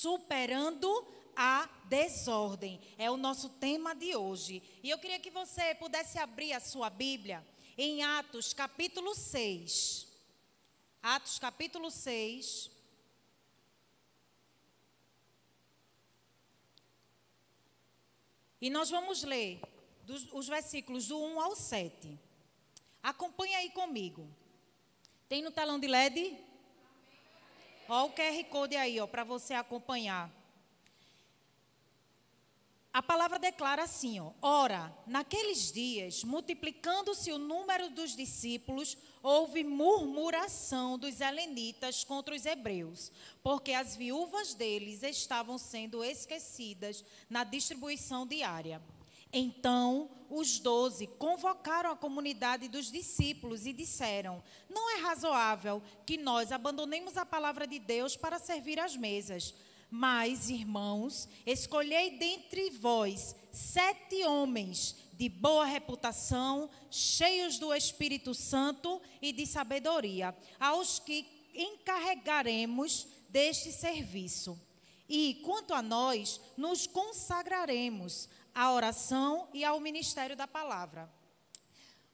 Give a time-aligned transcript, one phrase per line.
[0.00, 2.80] superando a desordem.
[2.96, 4.62] É o nosso tema de hoje.
[4.82, 10.06] E eu queria que você pudesse abrir a sua Bíblia em Atos capítulo 6.
[11.02, 12.70] Atos capítulo 6.
[18.60, 19.60] E nós vamos ler
[20.02, 22.18] dos, os versículos do 1 ao 7.
[23.00, 24.28] Acompanhe aí comigo.
[25.28, 26.47] Tem no telão de LED?
[27.88, 30.30] Ó o QR Code aí, ó, para você acompanhar.
[32.92, 40.98] A palavra declara assim, ó: Ora, naqueles dias, multiplicando-se o número dos discípulos, houve murmuração
[40.98, 48.82] dos helenitas contra os hebreus, porque as viúvas deles estavam sendo esquecidas na distribuição diária.
[49.32, 56.52] Então, os doze convocaram a comunidade dos discípulos e disseram: Não é razoável que nós
[56.52, 59.54] abandonemos a palavra de Deus para servir às mesas.
[59.90, 69.32] Mas, irmãos, escolhei dentre vós sete homens de boa reputação, cheios do Espírito Santo e
[69.32, 74.60] de sabedoria, aos que encarregaremos deste serviço.
[75.08, 78.28] E, quanto a nós, nos consagraremos
[78.58, 81.08] à oração e ao ministério da palavra.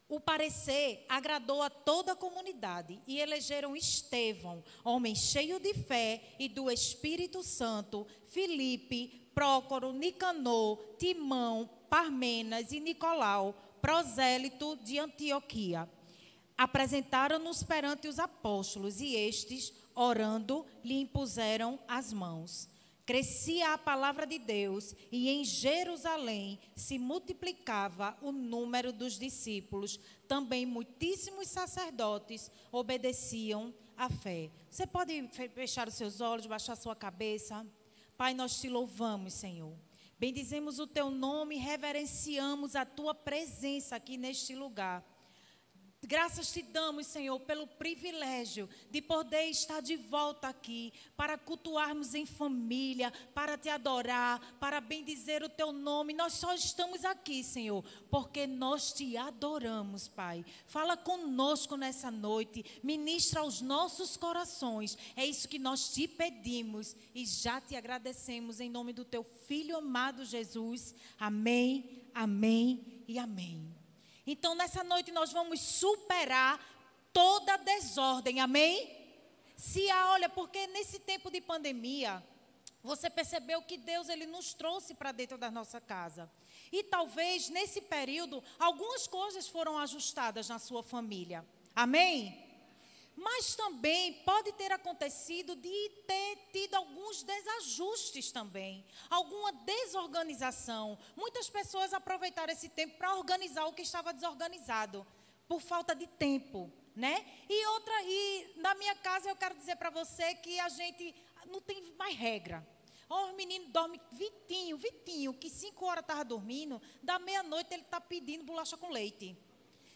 [0.07, 6.47] O parecer agradou a toda a comunidade e elegeram Estevão, homem cheio de fé e
[6.47, 15.89] do Espírito Santo, Filipe, Prócoro, Nicanor, Timão, Parmenas e Nicolau, prosélito de Antioquia.
[16.59, 22.69] Apresentaram-nos perante os apóstolos e estes, orando, lhe impuseram as mãos.
[23.07, 30.01] Crescia a palavra de Deus e em Jerusalém se multiplicava o número dos discípulos.
[30.27, 34.51] Também muitíssimos sacerdotes obedeciam à fé.
[34.71, 37.67] Você pode fechar os seus olhos, baixar sua cabeça?
[38.17, 39.77] Pai, nós te louvamos, Senhor.
[40.19, 45.05] Bendizemos o teu nome, reverenciamos a tua presença aqui neste lugar.
[46.05, 52.27] Graças te damos, Senhor, pelo privilégio de poder estar de volta aqui para cultuarmos em
[52.27, 56.13] família, para te adorar, para bendizer o teu nome.
[56.13, 60.45] Nós só estamos aqui, Senhor, porque nós te adoramos, Pai.
[60.67, 64.99] Fala conosco nessa noite, ministra aos nossos corações.
[65.17, 69.77] É isso que nós te pedimos e já te agradecemos em nome do teu filho
[69.77, 70.95] amado Jesus.
[71.19, 73.74] Amém, amém e amém.
[74.27, 76.61] Então, nessa noite, nós vamos superar
[77.13, 79.05] toda desordem, amém?
[79.57, 82.23] Se há, olha, porque nesse tempo de pandemia,
[82.83, 86.31] você percebeu que Deus ele nos trouxe para dentro da nossa casa.
[86.71, 91.45] E talvez nesse período algumas coisas foram ajustadas na sua família.
[91.75, 92.44] Amém?
[93.17, 100.99] Mas também pode ter acontecido de ter tido alguns desajustes também, alguma desorganização.
[101.17, 105.07] Muitas pessoas aproveitaram esse tempo para organizar o que estava desorganizado,
[105.47, 107.25] por falta de tempo, né?
[107.49, 111.15] E outra, e na minha casa eu quero dizer para você que a gente
[111.47, 112.67] não tem mais regra.
[113.09, 118.45] O menino dorme, Vitinho, Vitinho, que cinco horas estava dormindo, da meia-noite ele está pedindo
[118.45, 119.37] bolacha com leite.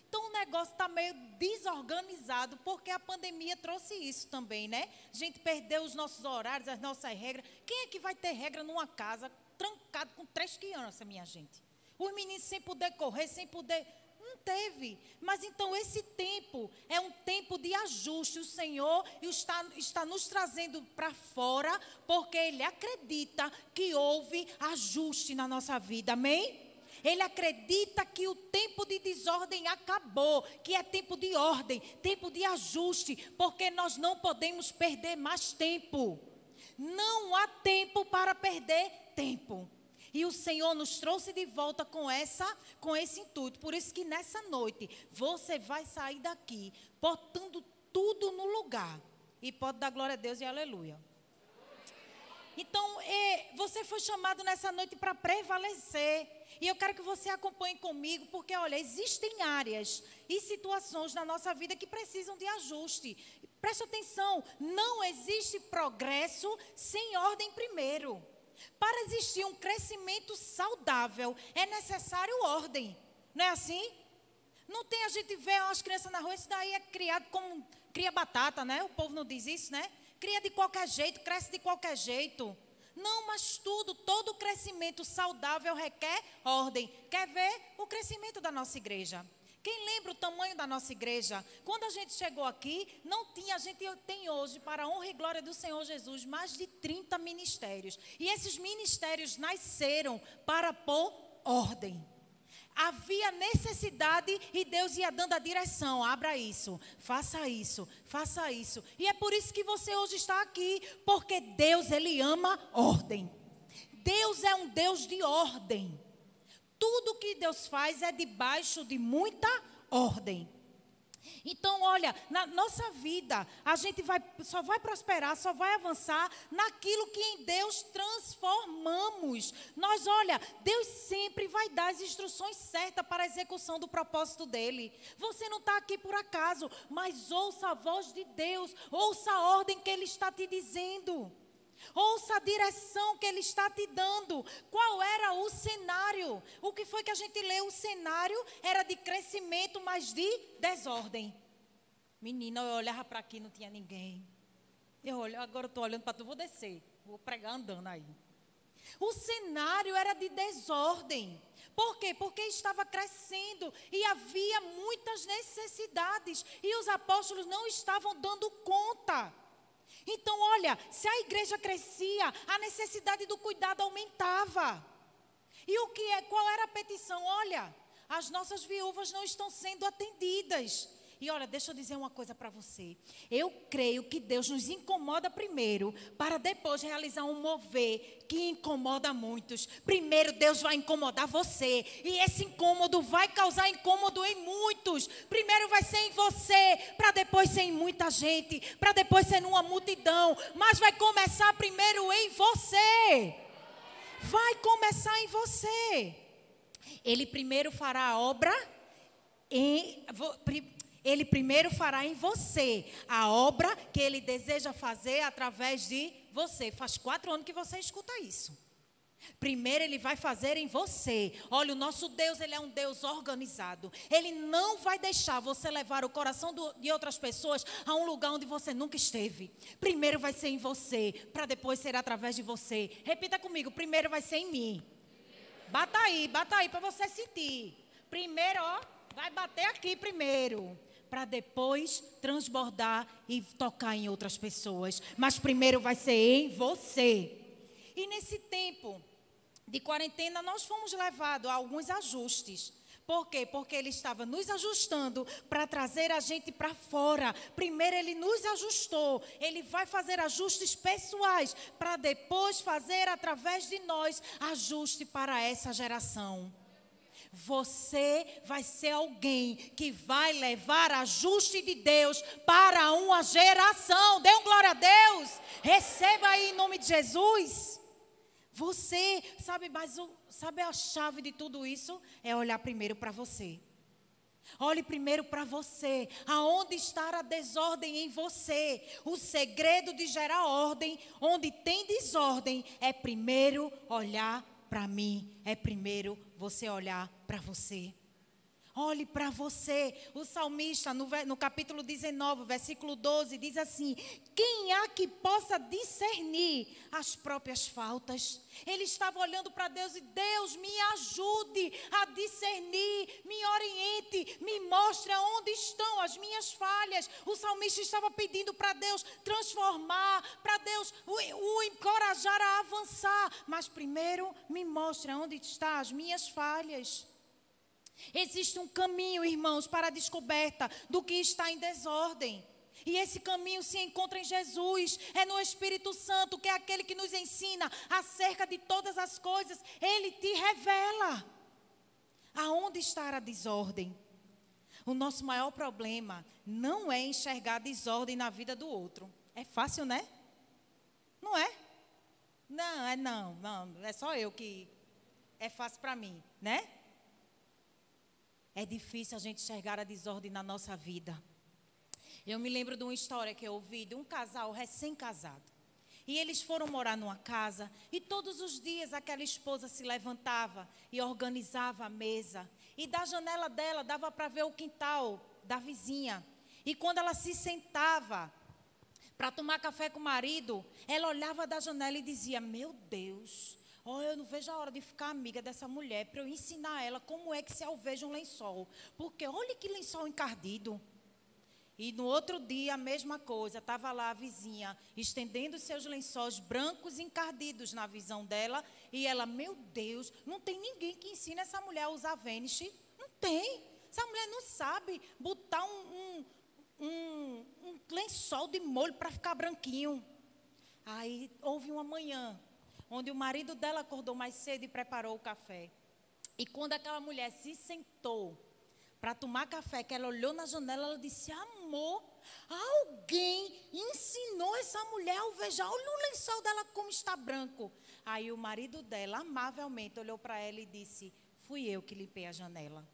[0.09, 4.89] Então o negócio está meio desorganizado, porque a pandemia trouxe isso também, né?
[5.13, 7.45] A gente perdeu os nossos horários, as nossas regras.
[7.67, 11.63] Quem é que vai ter regra numa casa trancado com três crianças, minha gente?
[11.99, 13.87] Os meninos sem poder correr, sem poder.
[14.19, 14.99] Não teve.
[15.21, 18.39] Mas então esse tempo é um tempo de ajuste.
[18.39, 25.47] O Senhor está, está nos trazendo para fora, porque Ele acredita que houve ajuste na
[25.47, 26.15] nossa vida.
[26.15, 26.68] Amém?
[27.05, 32.45] Ele acredita que o tempo de desordem acabou, que é tempo de ordem, tempo de
[32.45, 36.19] ajuste, porque nós não podemos perder mais tempo.
[36.77, 39.69] Não há tempo para perder tempo.
[40.13, 42.47] E o Senhor nos trouxe de volta com essa,
[42.81, 43.61] com esse intuito.
[43.61, 49.01] Por isso que nessa noite você vai sair daqui botando tudo no lugar.
[49.41, 50.99] E pode dar glória a Deus e aleluia.
[52.61, 56.27] Então, é, você foi chamado nessa noite para prevalecer.
[56.61, 61.55] E eu quero que você acompanhe comigo, porque, olha, existem áreas e situações na nossa
[61.55, 63.17] vida que precisam de ajuste.
[63.61, 68.21] Preste atenção, não existe progresso sem ordem primeiro.
[68.77, 72.97] Para existir um crescimento saudável, é necessário ordem.
[73.37, 73.93] Não é assim?
[74.67, 78.11] Não tem a gente ver as crianças na rua, isso daí é criado como cria
[78.11, 78.83] batata, né?
[78.83, 79.89] O povo não diz isso, né?
[80.21, 82.57] Cria de qualquer jeito, cresce de qualquer jeito.
[82.95, 86.89] Não, mas tudo, todo crescimento saudável requer ordem.
[87.11, 89.25] Quer ver o crescimento da nossa igreja?
[89.63, 91.45] Quem lembra o tamanho da nossa igreja?
[91.65, 95.13] Quando a gente chegou aqui, não tinha, a gente tem hoje, para a honra e
[95.13, 97.99] glória do Senhor Jesus, mais de 30 ministérios.
[98.19, 101.13] E esses ministérios nasceram para pôr
[101.45, 102.05] ordem.
[102.81, 106.05] Havia necessidade e Deus ia dando a direção.
[106.05, 108.85] Abra isso, faça isso, faça isso.
[108.97, 113.29] E é por isso que você hoje está aqui, porque Deus, Ele ama ordem.
[113.93, 116.01] Deus é um Deus de ordem.
[116.79, 119.49] Tudo que Deus faz é debaixo de muita
[119.91, 120.49] ordem.
[121.45, 127.07] Então, olha, na nossa vida, a gente vai, só vai prosperar, só vai avançar naquilo
[127.09, 129.53] que em Deus transformamos.
[129.77, 134.93] Nós, olha, Deus sempre vai dar as instruções certas para a execução do propósito dele.
[135.17, 139.81] Você não está aqui por acaso, mas ouça a voz de Deus, ouça a ordem
[139.81, 141.33] que ele está te dizendo.
[141.95, 144.45] Ouça a direção que ele está te dando.
[144.71, 146.43] Qual era o cenário?
[146.61, 147.67] O que foi que a gente leu?
[147.67, 151.35] O cenário era de crescimento, mas de desordem.
[152.21, 154.27] Menina, eu olhava para aqui, não tinha ninguém.
[155.05, 156.83] Eu olho, agora eu estou olhando para tu, vou descer.
[157.05, 158.05] Vou pregar andando aí.
[158.99, 161.41] O cenário era de desordem.
[161.75, 162.13] Por quê?
[162.13, 169.33] Porque estava crescendo e havia muitas necessidades e os apóstolos não estavam dando conta.
[170.11, 174.85] Então, olha, se a igreja crescia, a necessidade do cuidado aumentava.
[175.67, 176.23] E o que é?
[176.23, 177.23] Qual era a petição?
[177.23, 177.75] Olha,
[178.09, 180.89] as nossas viúvas não estão sendo atendidas.
[181.21, 182.97] E olha, deixa eu dizer uma coisa para você.
[183.29, 189.67] Eu creio que Deus nos incomoda primeiro, para depois realizar um mover que incomoda muitos.
[189.85, 191.85] Primeiro, Deus vai incomodar você.
[192.05, 195.09] E esse incômodo vai causar incômodo em muitos.
[195.29, 199.63] Primeiro vai ser em você, para depois ser em muita gente, para depois ser numa
[199.63, 200.37] multidão.
[200.55, 203.35] Mas vai começar primeiro em você.
[204.23, 206.15] Vai começar em você.
[207.05, 208.55] Ele primeiro fará a obra
[209.51, 210.05] em
[211.05, 216.71] ele primeiro fará em você a obra que ele deseja fazer através de você.
[216.71, 218.57] Faz quatro anos que você escuta isso.
[219.41, 221.33] Primeiro ele vai fazer em você.
[221.51, 223.93] Olha, o nosso Deus, ele é um Deus organizado.
[224.11, 228.33] Ele não vai deixar você levar o coração do, de outras pessoas a um lugar
[228.33, 229.51] onde você nunca esteve.
[229.81, 232.91] Primeiro vai ser em você, para depois ser através de você.
[233.05, 234.83] Repita comigo, primeiro vai ser em mim.
[235.69, 237.77] Bata aí, bata aí para você sentir.
[238.09, 238.81] Primeiro, ó,
[239.15, 240.79] vai bater aqui primeiro
[241.09, 245.03] para depois transbordar e tocar em outras pessoas.
[245.17, 247.37] Mas primeiro vai ser em você.
[247.97, 249.01] E nesse tempo
[249.67, 252.73] de quarentena, nós fomos levados a alguns ajustes.
[253.09, 253.47] Por quê?
[253.47, 257.35] Porque ele estava nos ajustando para trazer a gente para fora.
[257.57, 264.23] Primeiro ele nos ajustou, ele vai fazer ajustes pessoais para depois fazer através de nós
[264.41, 266.53] ajuste para essa geração.
[267.33, 274.21] Você vai ser alguém que vai levar ajuste de Deus para uma geração.
[274.21, 275.41] Dê um glória a Deus.
[275.63, 277.81] Receba aí em nome de Jesus.
[278.53, 282.01] Você, sabe, mas o, sabe a chave de tudo isso?
[282.25, 283.61] É olhar primeiro para você.
[284.59, 286.09] Olhe primeiro para você.
[286.27, 288.83] Aonde está a desordem em você?
[289.05, 296.19] O segredo de gerar ordem, onde tem desordem, é primeiro olhar para mim é primeiro
[296.37, 297.93] você olhar para você.
[298.81, 299.93] Olhe para você.
[300.15, 303.97] O salmista, no, no, capítulo 19, versículo 12, diz assim:
[304.37, 308.41] Quem há que possa discernir as próprias faltas?
[308.65, 315.13] Ele estava olhando para Deus e Deus me ajude a discernir, me oriente, me mostre
[315.13, 317.11] onde estão as minhas falhas.
[317.27, 323.33] O salmista estava pedindo para Deus transformar, para Deus o, o encorajar a avançar.
[323.49, 327.08] Mas primeiro me mostre onde estão as minhas falhas.
[328.15, 332.45] Existe um caminho, irmãos, para a descoberta do que está em desordem.
[332.87, 336.95] E esse caminho se encontra em Jesus, é no Espírito Santo, que é aquele que
[336.95, 339.61] nos ensina acerca de todas as coisas.
[339.81, 341.25] Ele te revela
[342.35, 343.97] aonde está a desordem.
[344.87, 349.13] O nosso maior problema não é enxergar desordem na vida do outro.
[349.35, 350.07] É fácil, né?
[351.21, 351.53] Não é?
[352.49, 353.85] Não, é não, não.
[353.85, 354.69] É só eu que
[355.39, 356.67] é fácil para mim, né?
[358.61, 361.17] É difícil a gente enxergar a desordem na nossa vida.
[362.27, 365.53] Eu me lembro de uma história que eu ouvi de um casal recém-casado.
[366.05, 371.01] E eles foram morar numa casa e todos os dias aquela esposa se levantava e
[371.01, 372.51] organizava a mesa.
[372.77, 376.27] E da janela dela dava para ver o quintal da vizinha.
[376.67, 378.29] E quando ela se sentava
[379.17, 384.03] para tomar café com o marido, ela olhava da janela e dizia: Meu Deus, Oh,
[384.03, 387.33] eu não vejo a hora de ficar amiga dessa mulher para eu ensinar ela como
[387.33, 388.69] é que se alveja um lençol.
[388.97, 390.81] Porque olha que lençol encardido.
[391.79, 396.99] E no outro dia, a mesma coisa, estava lá a vizinha estendendo seus lençóis brancos
[396.99, 398.65] encardidos na visão dela.
[398.93, 402.69] E ela, meu Deus, não tem ninguém que ensine essa mulher a usar Vanish.
[402.99, 403.63] Não tem.
[403.89, 406.25] Essa mulher não sabe botar um, um,
[406.81, 410.05] um, um lençol de molho para ficar branquinho.
[410.85, 412.39] Aí houve uma manhã
[412.91, 415.71] onde o marido dela acordou mais cedo e preparou o café.
[416.37, 418.39] E quando aquela mulher se sentou
[419.01, 422.03] para tomar café, que ela olhou na janela, ela disse: Amor,
[422.49, 425.71] alguém ensinou essa mulher a alvejar.
[425.71, 427.73] Olha o lençol dela como está branco.
[428.05, 432.33] Aí o marido dela, amavelmente, olhou para ela e disse: Fui eu que limpei a
[432.33, 432.87] janela.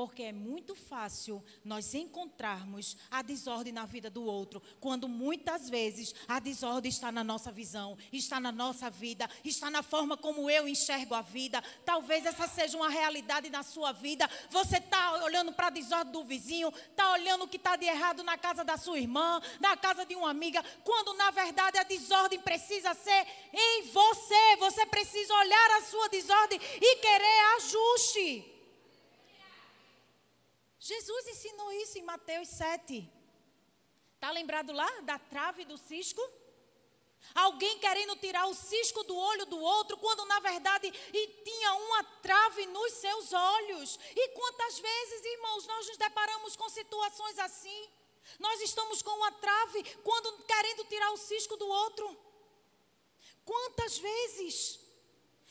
[0.00, 6.14] Porque é muito fácil nós encontrarmos a desordem na vida do outro, quando muitas vezes
[6.26, 10.66] a desordem está na nossa visão, está na nossa vida, está na forma como eu
[10.66, 11.62] enxergo a vida.
[11.84, 14.26] Talvez essa seja uma realidade na sua vida.
[14.48, 18.22] Você está olhando para a desordem do vizinho, está olhando o que está de errado
[18.22, 22.40] na casa da sua irmã, na casa de uma amiga, quando na verdade a desordem
[22.40, 24.56] precisa ser em você.
[24.60, 28.59] Você precisa olhar a sua desordem e querer ajuste.
[30.80, 33.06] Jesus ensinou isso em Mateus 7.
[34.14, 36.22] Está lembrado lá da trave do cisco?
[37.34, 40.90] Alguém querendo tirar o cisco do olho do outro, quando na verdade
[41.44, 43.98] tinha uma trave nos seus olhos.
[44.16, 47.90] E quantas vezes, irmãos, nós nos deparamos com situações assim?
[48.38, 52.18] Nós estamos com uma trave quando querendo tirar o cisco do outro.
[53.44, 54.79] Quantas vezes?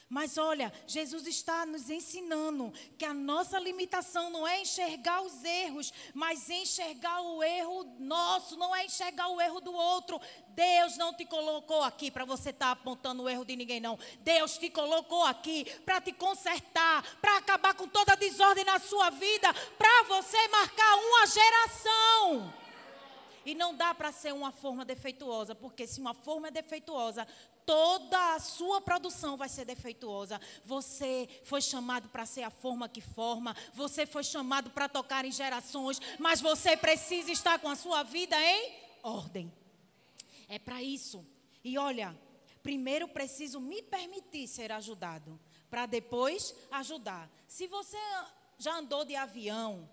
[0.10, 5.94] Mas olha, Jesus está nos ensinando que a nossa limitação não é enxergar os erros,
[6.16, 10.20] mas enxergar o erro nosso, não é enxergar o erro do outro.
[10.48, 14.00] Deus não te colocou aqui para você estar tá apontando o erro de ninguém, não.
[14.22, 19.12] Deus te colocou aqui para te consertar, para acabar com toda a desordem na sua
[19.12, 22.39] vida, para você marcar uma geração.
[23.50, 27.28] E não dá para ser uma forma defeituosa, porque se uma forma é defeituosa,
[27.66, 30.40] toda a sua produção vai ser defeituosa.
[30.64, 35.32] Você foi chamado para ser a forma que forma, você foi chamado para tocar em
[35.32, 39.52] gerações, mas você precisa estar com a sua vida em ordem.
[40.48, 41.26] É para isso.
[41.64, 42.16] E olha,
[42.62, 45.40] primeiro preciso me permitir ser ajudado,
[45.72, 47.28] para depois ajudar.
[47.48, 47.98] Se você
[48.60, 49.90] já andou de avião,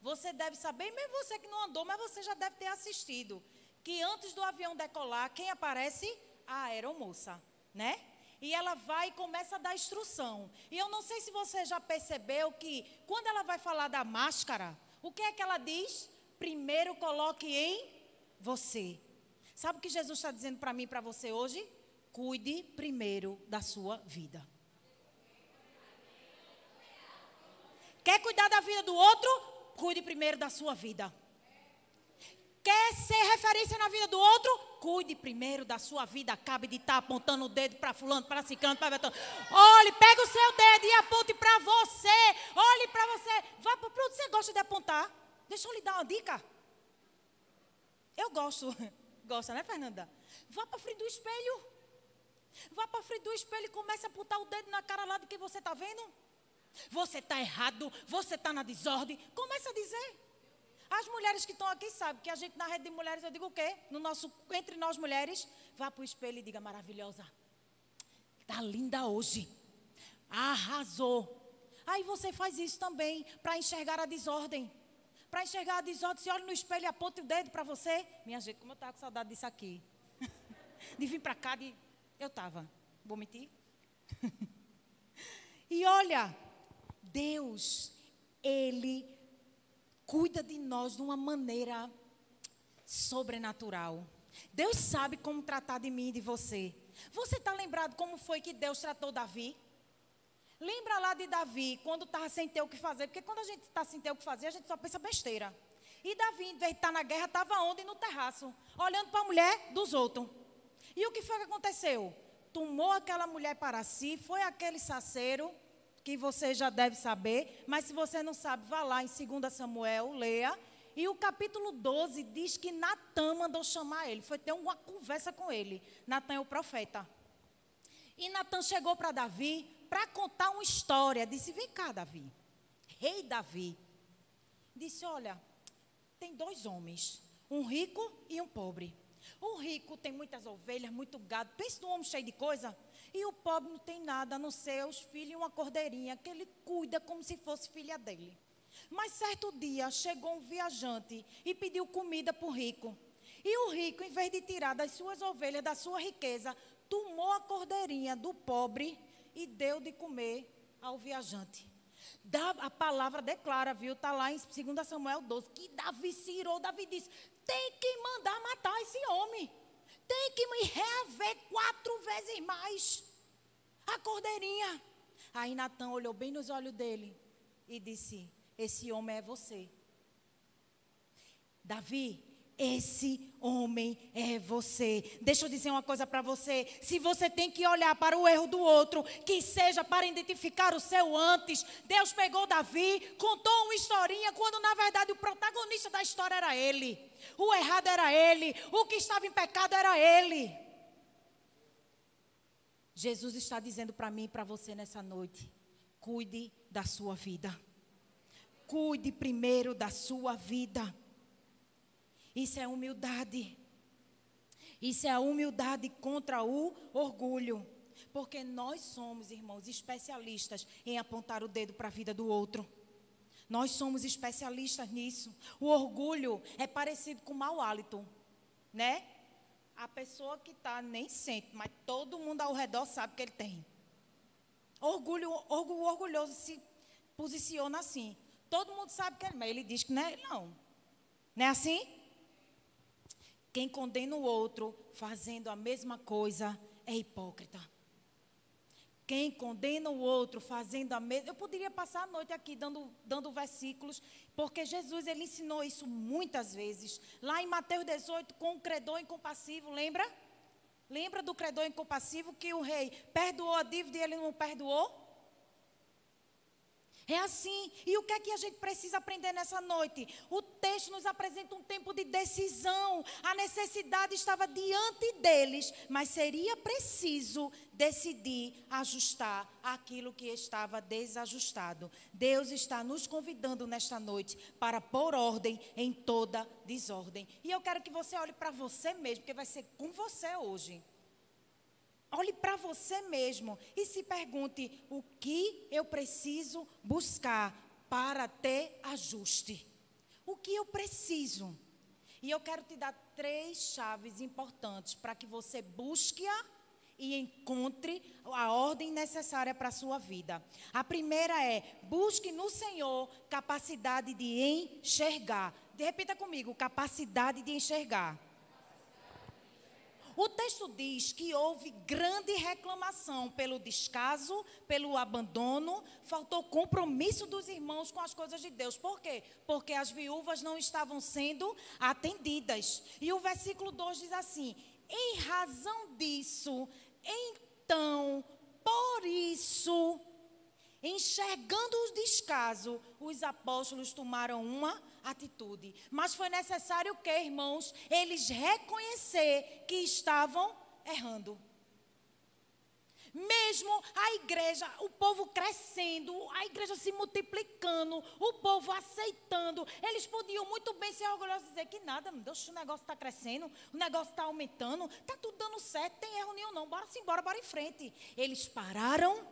[0.00, 3.42] você deve saber, mesmo você que não andou, mas você já deve ter assistido,
[3.84, 6.06] que antes do avião decolar, quem aparece?
[6.50, 7.40] a aeromoça,
[7.72, 8.00] né?
[8.42, 10.50] E ela vai e começa a dar instrução.
[10.70, 14.76] E eu não sei se você já percebeu que quando ela vai falar da máscara,
[15.00, 16.10] o que é que ela diz?
[16.38, 17.88] Primeiro coloque em
[18.40, 18.98] você.
[19.54, 21.66] Sabe o que Jesus está dizendo para mim e para você hoje?
[22.12, 24.46] Cuide primeiro da sua vida.
[28.02, 29.49] Quer cuidar da vida do outro?
[29.80, 31.10] Cuide primeiro da sua vida.
[32.62, 34.58] Quer ser referência na vida do outro?
[34.78, 36.34] Cuide primeiro da sua vida.
[36.34, 39.10] Acabe de estar apontando o dedo para fulano, para ciclano, para betão.
[39.50, 42.20] Olhe, pega o seu dedo e aponte para você.
[42.54, 43.44] Olhe para você.
[43.60, 45.10] Vá para onde você gosta de apontar.
[45.48, 46.44] Deixa eu lhe dar uma dica.
[48.14, 48.76] Eu gosto.
[49.24, 50.10] Gosta, né, Fernanda?
[50.50, 51.64] Vá para frente do espelho.
[52.72, 55.26] Vá para frente do espelho e comece a apontar o dedo na cara lá do
[55.26, 56.02] que você está vendo.
[56.90, 59.16] Você está errado, você está na desordem.
[59.34, 60.20] Comece a dizer.
[60.90, 63.46] As mulheres que estão aqui sabem que a gente na rede de mulheres, eu digo
[63.46, 63.76] o quê?
[63.90, 65.46] No nosso, entre nós mulheres,
[65.76, 67.24] vá para o espelho e diga maravilhosa.
[68.40, 69.48] Está linda hoje.
[70.28, 71.36] Arrasou.
[71.86, 74.70] Aí você faz isso também para enxergar a desordem.
[75.30, 78.04] Para enxergar a desordem, você olha no espelho e aponta o dedo para você.
[78.26, 79.80] Minha gente, como eu estava com saudade disso aqui.
[80.98, 81.72] de vir para cá, de...
[82.18, 82.68] eu estava.
[83.04, 83.48] Vou mentir?
[85.70, 86.36] e olha,
[87.12, 87.92] Deus,
[88.42, 89.08] Ele
[90.06, 91.90] cuida de nós de uma maneira
[92.84, 94.06] sobrenatural.
[94.52, 96.74] Deus sabe como tratar de mim e de você.
[97.12, 99.56] Você está lembrado como foi que Deus tratou Davi?
[100.58, 103.06] Lembra lá de Davi, quando estava sem ter o que fazer?
[103.06, 105.56] Porque quando a gente está sem ter o que fazer, a gente só pensa besteira.
[106.04, 107.84] E Davi, em vez de estar tá na guerra, estava onde?
[107.84, 110.28] No terraço, olhando para a mulher dos outros.
[110.94, 112.14] E o que foi que aconteceu?
[112.52, 115.50] Tomou aquela mulher para si, foi aquele saceiro,
[116.02, 120.12] que você já deve saber, mas se você não sabe, vá lá em 2 Samuel,
[120.12, 120.58] leia.
[120.96, 125.52] E o capítulo 12 diz que Natan mandou chamar ele, foi ter uma conversa com
[125.52, 125.82] ele.
[126.06, 127.08] Natan é o profeta.
[128.16, 131.26] E Natan chegou para Davi para contar uma história.
[131.26, 132.30] Disse: Vem cá, Davi,
[132.98, 133.78] rei Davi.
[134.74, 135.40] Disse: Olha,
[136.18, 138.94] tem dois homens, um rico e um pobre.
[139.40, 141.50] O rico tem muitas ovelhas, muito gado.
[141.56, 142.76] Pensa num homem cheio de coisa.
[143.12, 146.30] E o pobre não tem nada a não ser os filhos e uma cordeirinha que
[146.30, 148.36] ele cuida como se fosse filha dele.
[148.88, 152.96] Mas certo dia chegou um viajante e pediu comida para o rico.
[153.44, 156.56] E o rico, em vez de tirar das suas ovelhas, da sua riqueza,
[156.88, 158.98] tomou a cordeirinha do pobre
[159.34, 160.48] e deu de comer
[160.80, 161.68] ao viajante.
[162.58, 163.94] a palavra declara, viu?
[163.94, 166.58] Está lá em 2 Samuel 12, que Davi se irou.
[166.58, 167.10] Davi disse:
[167.44, 169.50] tem que mandar matar esse homem
[170.10, 173.04] tem que me reaver quatro vezes mais.
[173.86, 174.82] A cordeirinha.
[175.32, 177.16] Aí Natan olhou bem nos olhos dele
[177.68, 179.70] e disse: Esse homem é você.
[181.62, 182.08] Davi,
[182.60, 185.18] esse homem é você.
[185.22, 186.66] Deixa eu dizer uma coisa para você.
[186.82, 190.78] Se você tem que olhar para o erro do outro, que seja para identificar o
[190.78, 191.64] seu antes.
[191.86, 196.98] Deus pegou Davi, contou uma historinha, quando na verdade o protagonista da história era ele.
[197.38, 198.54] O errado era ele.
[198.70, 200.54] O que estava em pecado era ele.
[202.94, 205.50] Jesus está dizendo para mim e para você nessa noite:
[205.98, 207.58] cuide da sua vida.
[208.66, 210.94] Cuide primeiro da sua vida.
[212.34, 213.56] Isso é humildade.
[214.80, 217.66] Isso é a humildade contra o orgulho.
[218.12, 222.68] Porque nós somos, irmãos, especialistas em apontar o dedo para a vida do outro.
[223.48, 225.34] Nós somos especialistas nisso.
[225.58, 228.06] O orgulho é parecido com o mau hálito,
[228.72, 229.04] né?
[229.76, 233.64] A pessoa que está nem sente, mas todo mundo ao redor sabe que ele tem.
[234.80, 236.62] Orgulho, orgulho orgulhoso se
[237.16, 238.16] posiciona assim.
[238.48, 240.56] Todo mundo sabe que ele, mas ele diz que não é, não.
[241.34, 241.99] Não é assim?
[243.52, 247.60] Quem condena o outro fazendo a mesma coisa é hipócrita.
[249.06, 251.30] Quem condena o outro fazendo a mesma.
[251.30, 254.00] Eu poderia passar a noite aqui dando, dando versículos,
[254.36, 257.00] porque Jesus ele ensinou isso muitas vezes.
[257.20, 260.08] Lá em Mateus 18, com o credor incompassivo, lembra?
[260.88, 264.99] Lembra do credor incompassivo que o rei perdoou a dívida e ele não perdoou?
[267.10, 267.72] É assim.
[267.84, 270.06] E o que é que a gente precisa aprender nessa noite?
[270.30, 273.04] O texto nos apresenta um tempo de decisão.
[273.20, 281.90] A necessidade estava diante deles, mas seria preciso decidir ajustar aquilo que estava desajustado.
[282.12, 287.26] Deus está nos convidando nesta noite para pôr ordem em toda desordem.
[287.42, 290.80] E eu quero que você olhe para você mesmo, porque vai ser com você hoje.
[292.12, 297.54] Olhe para você mesmo e se pergunte: o que eu preciso buscar
[297.88, 299.66] para ter ajuste?
[300.26, 301.56] O que eu preciso?
[302.22, 306.44] E eu quero te dar três chaves importantes para que você busque-a
[306.98, 310.44] e encontre a ordem necessária para a sua vida.
[310.72, 315.54] A primeira é: busque no Senhor capacidade de enxergar.
[315.78, 318.18] Repita comigo: capacidade de enxergar.
[320.22, 327.90] O texto diz que houve grande reclamação pelo descaso, pelo abandono, faltou compromisso dos irmãos
[327.90, 328.76] com as coisas de Deus.
[328.76, 329.22] Por quê?
[329.46, 332.82] Porque as viúvas não estavam sendo atendidas.
[333.00, 334.54] E o versículo 2 diz assim:
[334.90, 336.68] em razão disso,
[337.02, 338.22] então,
[338.62, 339.98] por isso,
[340.82, 345.74] enxergando o descaso, os apóstolos tomaram uma atitude.
[345.90, 351.40] Mas foi necessário que, irmãos, eles reconhecer que estavam errando.
[353.12, 360.44] Mesmo a igreja, o povo crescendo, a igreja se multiplicando, o povo aceitando, eles podiam
[360.46, 364.10] muito bem ser orgulhosos e dizer que nada, Deus, o negócio está crescendo, o negócio
[364.10, 367.92] está aumentando, está tudo dando certo, tem erro nenhum não, bora embora, bora em frente.
[368.16, 369.26] Eles pararam,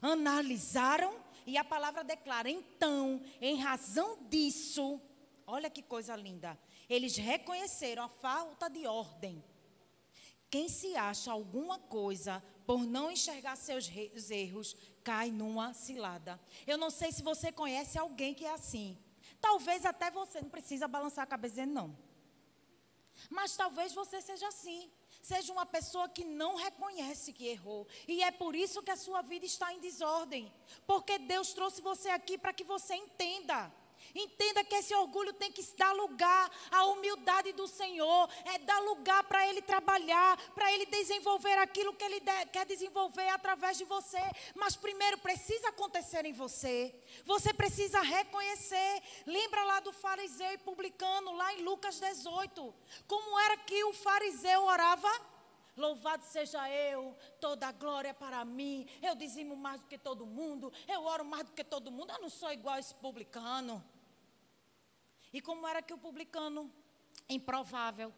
[0.00, 1.14] analisaram
[1.46, 5.00] e a palavra declara: então, em razão disso,
[5.46, 9.42] olha que coisa linda, eles reconheceram a falta de ordem.
[10.50, 13.90] Quem se acha alguma coisa por não enxergar seus
[14.30, 16.40] erros, cai numa cilada.
[16.66, 18.98] Eu não sei se você conhece alguém que é assim.
[19.40, 21.98] Talvez até você não precisa balançar a cabeça dizendo não.
[23.30, 24.90] Mas talvez você seja assim.
[25.22, 27.86] Seja uma pessoa que não reconhece que errou.
[28.08, 30.52] E é por isso que a sua vida está em desordem.
[30.84, 33.72] Porque Deus trouxe você aqui para que você entenda.
[34.14, 39.24] Entenda que esse orgulho tem que dar lugar à humildade do Senhor, é dar lugar
[39.24, 42.20] para Ele trabalhar, para Ele desenvolver aquilo que Ele
[42.52, 44.20] quer desenvolver através de você.
[44.54, 46.94] Mas primeiro precisa acontecer em você.
[47.24, 49.02] Você precisa reconhecer.
[49.26, 52.74] Lembra lá do fariseu e publicano, lá em Lucas 18.
[53.06, 55.10] Como era que o fariseu orava?
[55.74, 58.86] Louvado seja eu, toda a glória para mim.
[59.00, 62.12] Eu dizimo mais do que todo mundo, eu oro mais do que todo mundo.
[62.12, 63.82] Eu não sou igual a esse publicano.
[65.32, 66.70] E como era que o publicano,
[67.28, 68.12] improvável,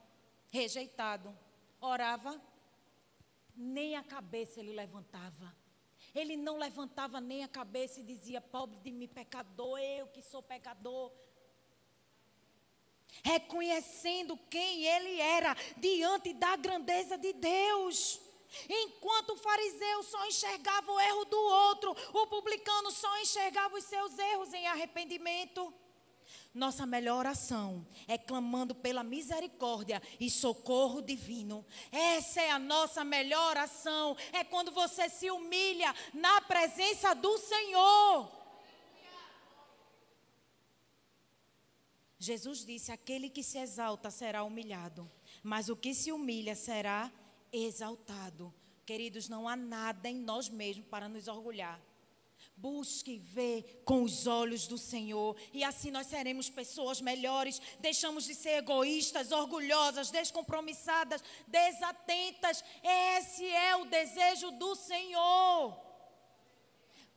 [0.50, 1.36] rejeitado.
[1.80, 2.40] Orava,
[3.56, 5.54] nem a cabeça ele levantava.
[6.14, 10.42] Ele não levantava nem a cabeça e dizia: Pobre de mim, pecador, eu que sou
[10.42, 11.12] pecador.
[13.22, 18.20] Reconhecendo quem ele era diante da grandeza de Deus.
[18.68, 24.16] Enquanto o fariseu só enxergava o erro do outro, o publicano só enxergava os seus
[24.18, 25.74] erros em arrependimento.
[26.54, 31.66] Nossa melhor oração é clamando pela misericórdia e socorro divino.
[31.90, 34.16] Essa é a nossa melhor oração.
[34.32, 38.30] É quando você se humilha na presença do Senhor.
[42.16, 45.10] Jesus disse: Aquele que se exalta será humilhado,
[45.42, 47.12] mas o que se humilha será
[47.52, 48.54] exaltado.
[48.86, 51.80] Queridos, não há nada em nós mesmos para nos orgulhar.
[52.56, 57.60] Busque ver com os olhos do Senhor e assim nós seremos pessoas melhores.
[57.80, 62.64] Deixamos de ser egoístas, orgulhosas, descompromissadas, desatentas.
[62.82, 65.76] Esse é o desejo do Senhor.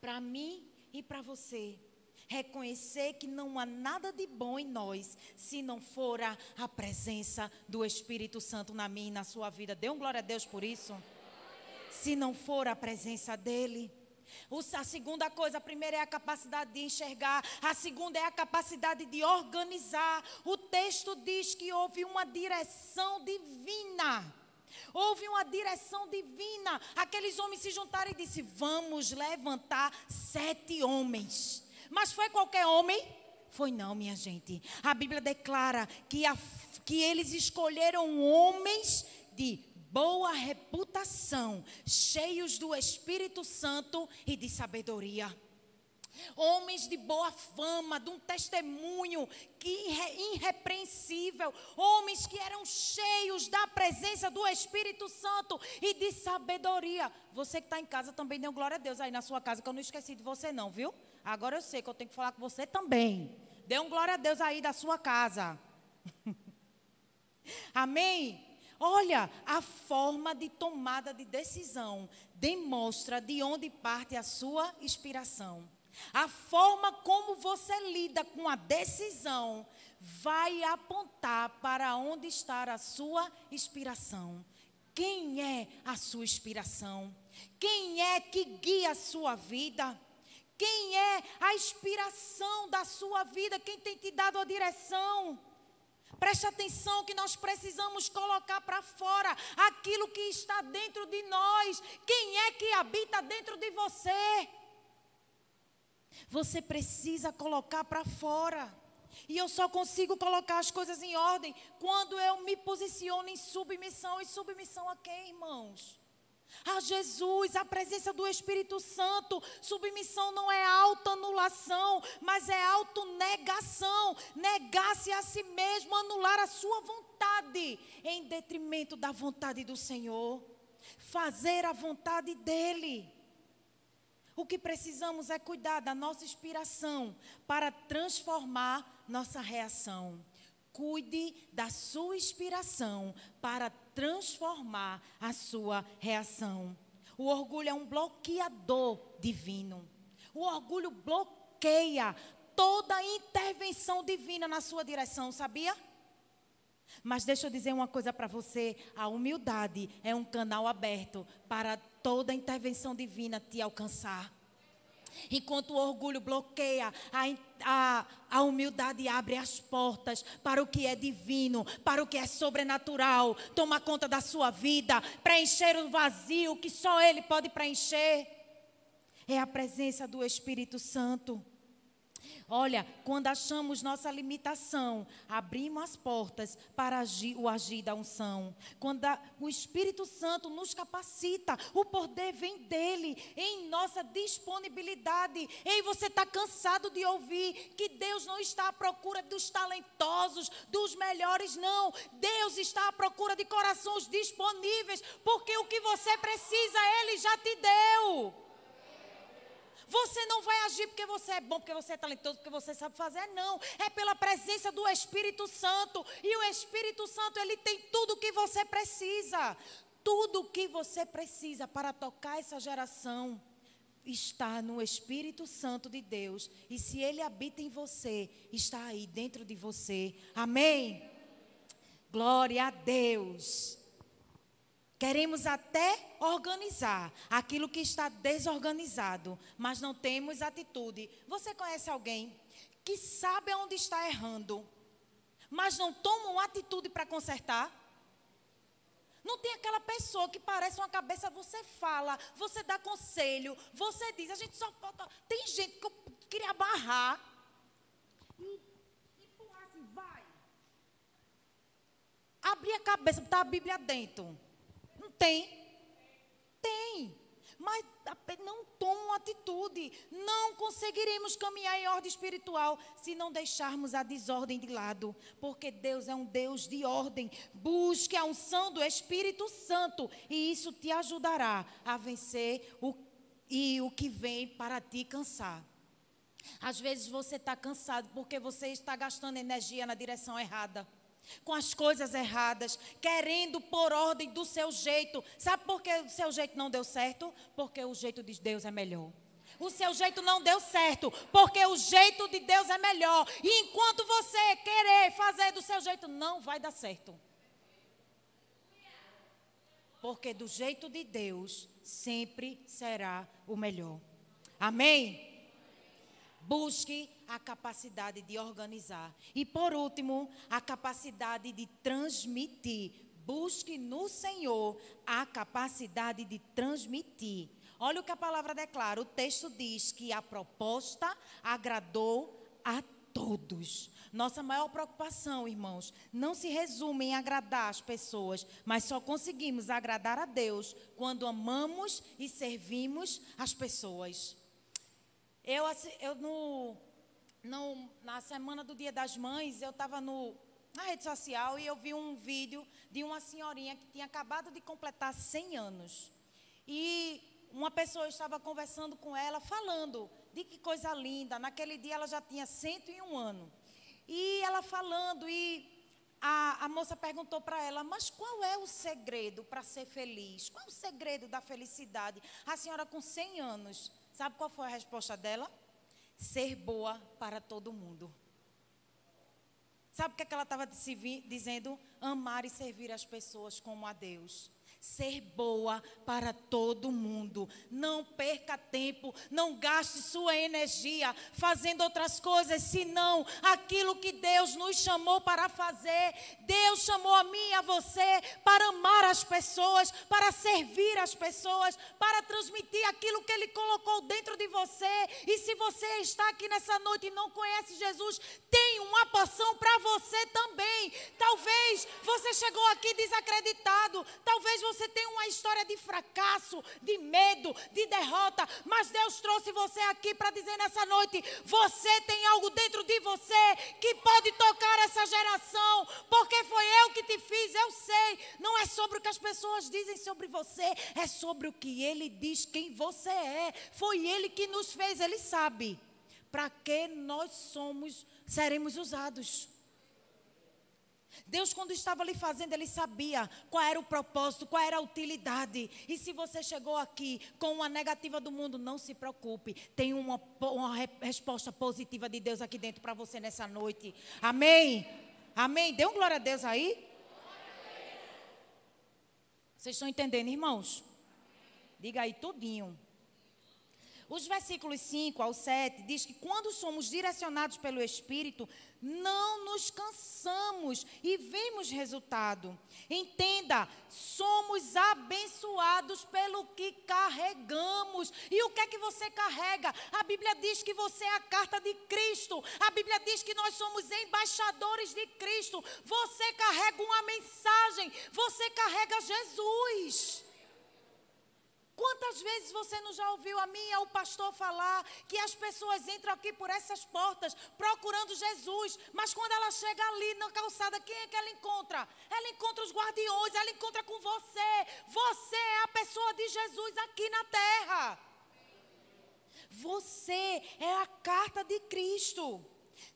[0.01, 1.79] Para mim e para você.
[2.27, 7.85] Reconhecer que não há nada de bom em nós se não for a, presença do
[7.85, 9.73] Espírito Santo na minha e na sua vida.
[9.73, 10.93] Dê um glória a Deus por isso.
[11.89, 13.89] Se não for a presença dEle.
[14.73, 19.05] A segunda coisa, a primeira é a capacidade de enxergar, a segunda é a capacidade
[19.05, 20.23] de organizar.
[20.43, 24.33] O texto diz que houve uma direção divina.
[24.93, 26.79] Houve uma direção divina.
[26.95, 31.63] Aqueles homens se juntaram e disse: "Vamos levantar sete homens".
[31.89, 33.01] Mas foi qualquer homem?
[33.49, 34.61] Foi não, minha gente.
[34.83, 36.37] A Bíblia declara que, a,
[36.85, 39.57] que eles escolheram homens de
[39.97, 45.35] boa reputação, cheios do Espírito Santo e de sabedoria.
[46.35, 49.75] Homens de boa fama, de um testemunho que
[50.35, 57.11] irrepreensível, homens que eram cheios da presença do Espírito Santo e de sabedoria.
[57.33, 59.69] Você que está em casa também deu glória a Deus aí na sua casa, que
[59.69, 60.93] eu não esqueci de você, não, viu?
[61.25, 63.35] Agora eu sei que eu tenho que falar com você também.
[63.65, 65.57] Dê um glória a Deus aí da sua casa.
[67.73, 68.46] Amém?
[68.79, 75.67] Olha, a forma de tomada de decisão demonstra de onde parte a sua inspiração.
[76.13, 79.65] A forma como você lida com a decisão
[79.99, 84.45] vai apontar para onde está a sua inspiração.
[84.93, 87.15] Quem é a sua inspiração?
[87.59, 89.99] Quem é que guia a sua vida?
[90.57, 93.59] Quem é a inspiração da sua vida?
[93.59, 95.39] Quem tem te dado a direção?
[96.19, 101.81] Preste atenção que nós precisamos colocar para fora aquilo que está dentro de nós.
[102.05, 104.49] Quem é que habita dentro de você?
[106.29, 108.73] Você precisa colocar para fora.
[109.27, 114.19] E eu só consigo colocar as coisas em ordem quando eu me posiciono em submissão.
[114.21, 115.99] E submissão a quem, irmãos?
[116.65, 119.41] A Jesus, a presença do Espírito Santo.
[119.61, 124.15] Submissão não é autoanulação, mas é autonegação.
[124.35, 130.43] Negar-se a si mesmo, anular a sua vontade em detrimento da vontade do Senhor.
[130.97, 133.11] Fazer a vontade dEle.
[134.35, 137.15] O que precisamos é cuidar da nossa inspiração
[137.47, 140.23] para transformar nossa reação.
[140.77, 146.77] Cuide da sua inspiração para transformar a sua reação.
[147.17, 149.89] O orgulho é um bloqueador divino.
[150.35, 152.15] O orgulho bloqueia
[152.55, 155.75] toda intervenção divina na sua direção, sabia?
[157.01, 161.75] Mas deixa eu dizer uma coisa para você: a humildade é um canal aberto para
[162.03, 164.31] toda intervenção divina te alcançar.
[165.31, 167.25] Enquanto o orgulho bloqueia, a,
[167.63, 172.27] a, a humildade abre as portas para o que é divino, para o que é
[172.27, 173.35] sobrenatural.
[173.55, 178.27] Toma conta da sua vida, preencher o vazio que só Ele pode preencher.
[179.27, 181.43] É a presença do Espírito Santo.
[182.49, 187.03] Olha, quando achamos nossa limitação, abrimos as portas para
[187.37, 188.55] o agir da unção.
[188.79, 189.05] Quando
[189.39, 195.47] o Espírito Santo nos capacita, o poder vem dele, em nossa disponibilidade.
[195.65, 200.95] Ei, você está cansado de ouvir que Deus não está à procura dos talentosos, dos
[200.95, 201.93] melhores, não.
[202.13, 207.55] Deus está à procura de corações disponíveis, porque o que você precisa, Ele já te
[207.55, 208.46] deu.
[209.87, 212.95] Você não vai agir porque você é bom, porque você é talentoso, porque você sabe
[212.95, 213.59] fazer, não.
[213.79, 216.05] É pela presença do Espírito Santo.
[216.23, 219.57] E o Espírito Santo, ele tem tudo o que você precisa.
[220.03, 223.41] Tudo o que você precisa para tocar essa geração
[224.05, 226.49] está no Espírito Santo de Deus.
[226.69, 230.15] E se ele habita em você, está aí dentro de você.
[230.33, 231.09] Amém.
[232.09, 233.76] Glória a Deus.
[234.99, 241.07] Queremos até organizar aquilo que está desorganizado, mas não temos atitude.
[241.27, 242.35] Você conhece alguém
[242.83, 244.67] que sabe onde está errando,
[245.51, 247.71] mas não toma uma atitude para consertar?
[249.23, 254.31] Não tem aquela pessoa que parece uma cabeça, você fala, você dá conselho, você diz,
[254.31, 255.07] a gente só falta.
[255.27, 255.91] Tem gente que eu
[256.27, 257.21] queria barrar
[258.39, 258.59] e,
[259.19, 260.23] e pular assim, vai.
[262.41, 264.46] Abrir a cabeça, botar a Bíblia dentro.
[265.17, 265.49] Tem.
[266.61, 267.15] Tem.
[267.59, 267.83] Mas
[268.39, 269.91] não tomam atitude.
[270.11, 275.15] Não conseguiremos caminhar em ordem espiritual se não deixarmos a desordem de lado.
[275.39, 277.31] Porque Deus é um Deus de ordem.
[277.53, 280.09] Busque a unção do Espírito Santo.
[280.29, 282.93] E isso te ajudará a vencer o,
[283.49, 285.63] e o que vem para te cansar.
[286.61, 290.87] Às vezes você está cansado porque você está gastando energia na direção errada
[291.43, 295.23] com as coisas erradas, querendo por ordem do seu jeito.
[295.37, 297.33] Sabe por que o seu jeito não deu certo?
[297.55, 299.11] Porque o jeito de Deus é melhor.
[299.59, 303.27] O seu jeito não deu certo, porque o jeito de Deus é melhor.
[303.43, 307.17] E enquanto você querer fazer do seu jeito, não vai dar certo.
[309.99, 313.99] Porque do jeito de Deus sempre será o melhor.
[314.59, 315.26] Amém?
[316.47, 319.13] Busque a capacidade de organizar.
[319.35, 322.93] E por último, a capacidade de transmitir.
[323.25, 327.49] Busque no Senhor a capacidade de transmitir.
[327.77, 329.01] Olha o que a palavra declara.
[329.01, 332.81] O texto diz que a proposta agradou a
[333.13, 333.91] todos.
[334.13, 340.17] Nossa maior preocupação, irmãos, não se resume em agradar as pessoas, mas só conseguimos agradar
[340.17, 344.46] a Deus quando amamos e servimos as pessoas.
[345.49, 345.63] Eu,
[346.01, 346.75] eu no,
[347.41, 351.93] no, na semana do Dia das Mães, eu estava na rede social e eu vi
[351.93, 356.11] um vídeo de uma senhorinha que tinha acabado de completar 100 anos.
[356.67, 361.39] E uma pessoa estava conversando com ela, falando de que coisa linda.
[361.39, 363.49] Naquele dia ela já tinha 101 anos.
[364.05, 365.65] E ela falando, e
[366.19, 370.49] a, a moça perguntou para ela: Mas qual é o segredo para ser feliz?
[370.49, 372.21] Qual o segredo da felicidade?
[372.45, 373.93] A senhora com 100 anos.
[374.17, 375.47] Sabe qual foi a resposta dela?
[376.17, 378.11] Ser boa para todo mundo.
[379.91, 381.79] Sabe o que, é que ela estava dizendo?
[382.01, 387.49] Amar e servir as pessoas como a Deus ser boa para todo mundo.
[387.69, 394.77] Não perca tempo, não gaste sua energia fazendo outras coisas, senão aquilo que Deus nos
[394.77, 396.13] chamou para fazer.
[396.41, 401.77] Deus chamou a mim e a você para amar as pessoas, para servir as pessoas,
[401.99, 404.85] para transmitir aquilo que Ele colocou dentro de você.
[405.25, 409.77] E se você está aqui nessa noite e não conhece Jesus, tem uma porção para
[409.79, 410.91] você também.
[411.17, 417.85] Talvez você chegou aqui desacreditado, talvez você tem uma história de fracasso, de medo, de
[417.87, 422.99] derrota, mas Deus trouxe você aqui para dizer nessa noite: você tem algo dentro de
[423.01, 428.19] você que pode tocar essa geração, porque foi eu que te fiz, eu sei.
[428.39, 432.09] Não é sobre o que as pessoas dizem sobre você, é sobre o que Ele
[432.09, 433.53] diz quem você é.
[433.73, 435.79] Foi Ele que nos fez, Ele sabe
[436.31, 439.49] para que nós somos, seremos usados.
[441.25, 445.69] Deus, quando estava ali fazendo, Ele sabia qual era o propósito, qual era a utilidade.
[445.87, 449.53] E se você chegou aqui com uma negativa do mundo, não se preocupe.
[449.75, 453.93] Tem uma, uma resposta positiva de Deus aqui dentro para você nessa noite.
[454.21, 454.87] Amém?
[455.35, 455.73] Amém?
[455.73, 456.85] Dê um glória a Deus aí.
[459.57, 460.83] Vocês estão entendendo, irmãos?
[461.79, 462.77] Diga aí tudinho.
[464.09, 468.47] Os versículos 5 ao 7 diz que quando somos direcionados pelo Espírito,
[468.81, 472.57] não nos cansamos e vemos resultado.
[472.89, 478.13] Entenda, somos abençoados pelo que carregamos.
[478.31, 479.73] E o que é que você carrega?
[479.91, 482.41] A Bíblia diz que você é a carta de Cristo.
[482.61, 485.61] A Bíblia diz que nós somos embaixadores de Cristo.
[485.83, 490.26] Você carrega uma mensagem, você carrega Jesus.
[491.81, 495.87] Quantas vezes você não já ouviu a mim e o pastor falar que as pessoas
[495.87, 500.95] entram aqui por essas portas procurando Jesus, mas quando ela chega ali na calçada, quem
[501.03, 501.87] é que ela encontra?
[502.09, 504.51] Ela encontra os guardiões, ela encontra com você.
[504.87, 507.99] Você é a pessoa de Jesus aqui na terra.
[509.51, 512.43] Você é a carta de Cristo.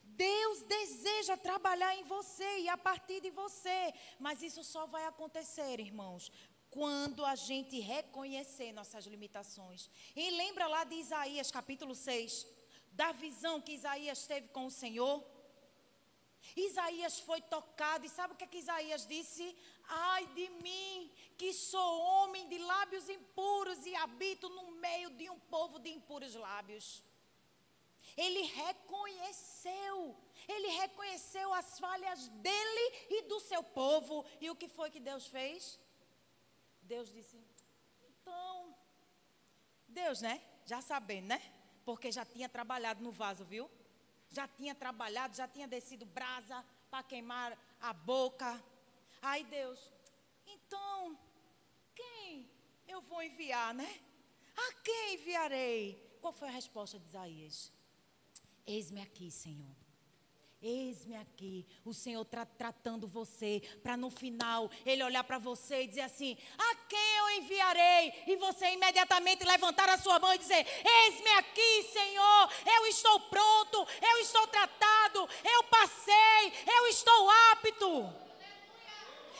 [0.04, 3.94] Deus deseja trabalhar em você e a partir de você.
[4.20, 6.32] Mas isso só vai acontecer, irmãos,
[6.72, 9.90] quando a gente reconhecer nossas limitações.
[10.16, 12.48] E lembra lá de Isaías capítulo 6,
[12.94, 15.24] da visão que Isaías teve com o Senhor?
[16.56, 19.56] Isaías foi tocado, e sabe o que, é que Isaías disse?
[19.88, 25.40] Ai de mim, que sou homem de lábios impuros e habito no meio de um
[25.40, 27.04] povo de impuros lábios.
[28.18, 34.26] Ele reconheceu, ele reconheceu as falhas dele e do seu povo.
[34.40, 35.80] E o que foi que Deus fez?
[36.82, 37.38] Deus disse:
[38.10, 38.76] então,
[39.88, 40.42] Deus, né?
[40.66, 41.42] Já sabendo, né?
[41.84, 43.70] Porque já tinha trabalhado no vaso, viu?
[44.30, 48.64] Já tinha trabalhado, já tinha descido brasa para queimar a boca.
[49.22, 49.92] Aí Deus,
[50.46, 51.18] então,
[51.94, 52.50] quem
[52.88, 54.02] eu vou enviar, né?
[54.56, 56.18] A quem enviarei?
[56.22, 57.72] Qual foi a resposta de Isaías?
[58.66, 59.76] Eis-me aqui, Senhor.
[60.62, 65.88] Eis-me aqui, o Senhor tra tratando você, para no final ele olhar para você e
[65.88, 68.14] dizer assim: A quem eu enviarei?
[68.28, 73.88] E você imediatamente levantar a sua mão e dizer: Eis-me aqui, Senhor, eu estou pronto,
[74.04, 78.14] eu estou tratado, eu passei, eu estou apto.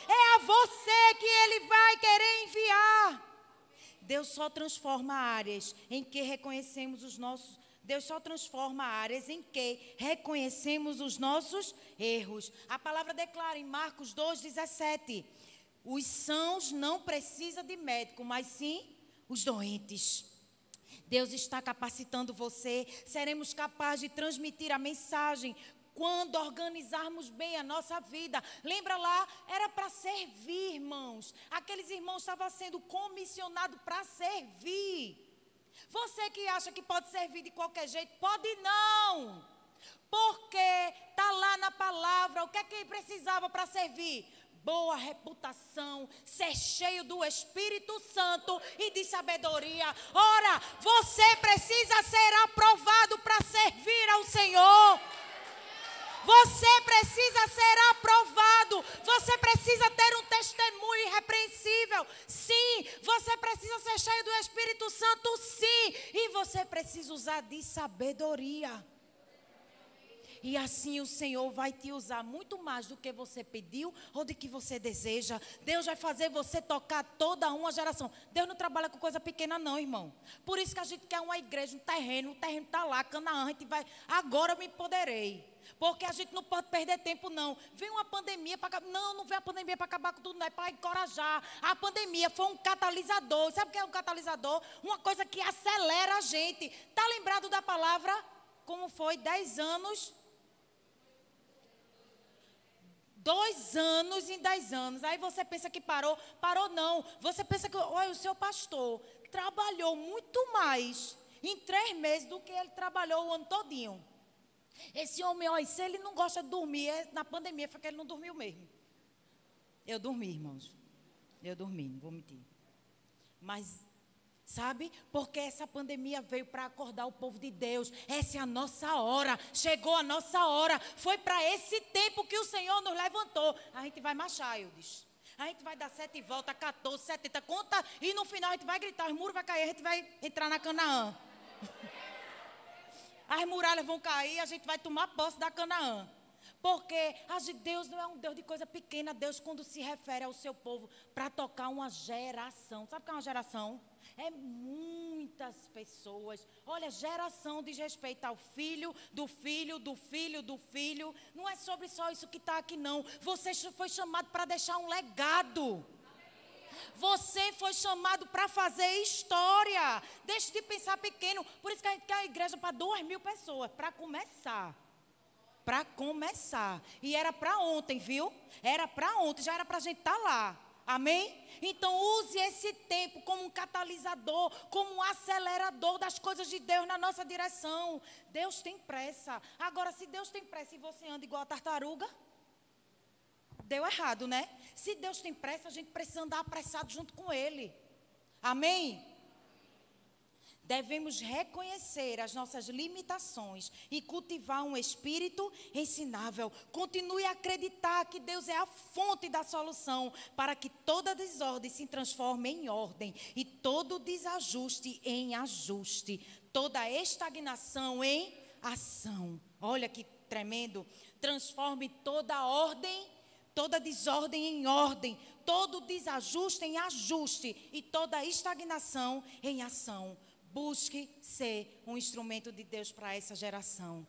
[0.08, 3.32] É a você que ele vai querer enviar.
[4.00, 9.94] Deus só transforma áreas em que reconhecemos os nossos Deus só transforma áreas em que
[9.98, 12.52] reconhecemos os nossos erros.
[12.68, 15.24] A palavra declara em Marcos 2,17:
[15.84, 18.86] os sãos não precisam de médico, mas sim
[19.28, 20.24] os doentes.
[21.06, 25.56] Deus está capacitando você, seremos capazes de transmitir a mensagem
[25.94, 28.42] quando organizarmos bem a nossa vida.
[28.62, 31.34] Lembra lá, era para servir, irmãos.
[31.50, 35.21] Aqueles irmãos estavam sendo comissionados para servir.
[35.88, 39.44] Você que acha que pode servir de qualquer jeito, pode não.
[40.10, 44.26] Porque está lá na palavra o que é que precisava para servir?
[44.64, 49.86] Boa reputação, ser cheio do Espírito Santo e de sabedoria.
[50.14, 55.00] Ora, você precisa ser aprovado para servir ao Senhor.
[56.24, 58.84] Você precisa ser aprovado.
[59.04, 62.06] Você precisa ter um testemunho irrepreensível.
[62.26, 62.86] Sim.
[63.02, 65.36] Você precisa ser cheio do Espírito Santo.
[65.38, 65.94] Sim.
[66.14, 68.84] E você precisa usar de sabedoria.
[70.42, 74.34] E assim o Senhor vai te usar muito mais do que você pediu ou do
[74.34, 75.40] que você deseja.
[75.62, 78.10] Deus vai fazer você tocar toda uma geração.
[78.32, 80.12] Deus não trabalha com coisa pequena, não, irmão.
[80.44, 83.44] Por isso que a gente quer uma igreja, um terreno, o terreno está lá, Canaã,
[83.44, 83.86] a gente vai.
[84.08, 85.51] Agora eu me empoderei.
[85.78, 87.56] Porque a gente não pode perder tempo, não.
[87.74, 90.46] Vem uma pandemia para Não, não vem a pandemia para acabar com tudo, não.
[90.46, 91.42] É para encorajar.
[91.60, 93.52] A pandemia foi um catalisador.
[93.52, 94.62] Sabe o que é um catalisador?
[94.82, 96.66] Uma coisa que acelera a gente.
[96.66, 98.12] Está lembrado da palavra?
[98.64, 99.16] Como foi?
[99.16, 100.12] Dez anos.
[103.16, 105.04] Dois anos em dez anos.
[105.04, 106.16] Aí você pensa que parou.
[106.40, 107.04] Parou, não.
[107.20, 112.52] Você pensa que, olha, o seu pastor trabalhou muito mais em três meses do que
[112.52, 114.11] ele trabalhou o ano todinho.
[114.94, 117.96] Esse homem, olha, se ele não gosta de dormir, é, na pandemia foi que ele
[117.96, 118.68] não dormiu mesmo.
[119.86, 120.74] Eu dormi, irmãos.
[121.42, 122.40] Eu dormi, não vou mentir.
[123.40, 123.84] Mas,
[124.44, 127.92] sabe, porque essa pandemia veio para acordar o povo de Deus.
[128.06, 129.38] Essa é a nossa hora.
[129.52, 130.78] Chegou a nossa hora.
[130.78, 133.56] Foi para esse tempo que o Senhor nos levantou.
[133.74, 135.06] A gente vai marchar, Eudes.
[135.38, 137.84] A gente vai dar sete voltas, 14, 70, conta.
[138.00, 140.48] E no final a gente vai gritar, os muros vão cair, a gente vai entrar
[140.48, 141.16] na Canaã
[143.32, 146.08] as muralhas vão cair, a gente vai tomar posse da Canaã.
[146.60, 147.14] Porque
[147.62, 150.88] Deus não é um Deus de coisa pequena, Deus, quando se refere ao seu povo,
[151.14, 152.86] para tocar uma geração.
[152.86, 153.80] Sabe o que é uma geração?
[154.16, 156.46] É muitas pessoas.
[156.66, 161.14] Olha, geração diz respeito ao filho, do filho, do filho, do filho.
[161.34, 163.04] Não é sobre só isso que está aqui, não.
[163.20, 165.84] Você foi chamado para deixar um legado.
[166.96, 170.02] Você foi chamado para fazer história.
[170.24, 171.44] Deixe de pensar pequeno.
[171.60, 174.74] Por isso que a gente quer a igreja para duas mil pessoas, para começar.
[175.64, 176.82] Para começar.
[177.00, 178.32] E era para ontem, viu?
[178.62, 180.58] Era para ontem, já era para a gente estar tá lá.
[180.86, 181.46] Amém?
[181.60, 186.98] Então use esse tempo como um catalisador, como um acelerador das coisas de Deus na
[186.98, 188.02] nossa direção.
[188.30, 189.40] Deus tem pressa.
[189.58, 192.08] Agora, se Deus tem pressa e você anda igual a tartaruga,
[193.72, 194.46] deu errado, né?
[194.74, 197.72] Se Deus tem pressa, a gente precisa andar apressado junto com Ele.
[198.42, 199.02] Amém?
[200.62, 206.52] Devemos reconhecer as nossas limitações e cultivar um espírito ensinável.
[206.70, 211.86] Continue a acreditar que Deus é a fonte da solução para que toda desordem se
[211.86, 219.40] transforme em ordem e todo desajuste em ajuste, toda estagnação em ação.
[219.60, 220.86] Olha que tremendo.
[221.20, 223.11] Transforme toda ordem
[223.54, 230.16] toda desordem em ordem, todo desajuste em ajuste e toda estagnação em ação.
[230.44, 234.06] Busque ser um instrumento de Deus para essa geração.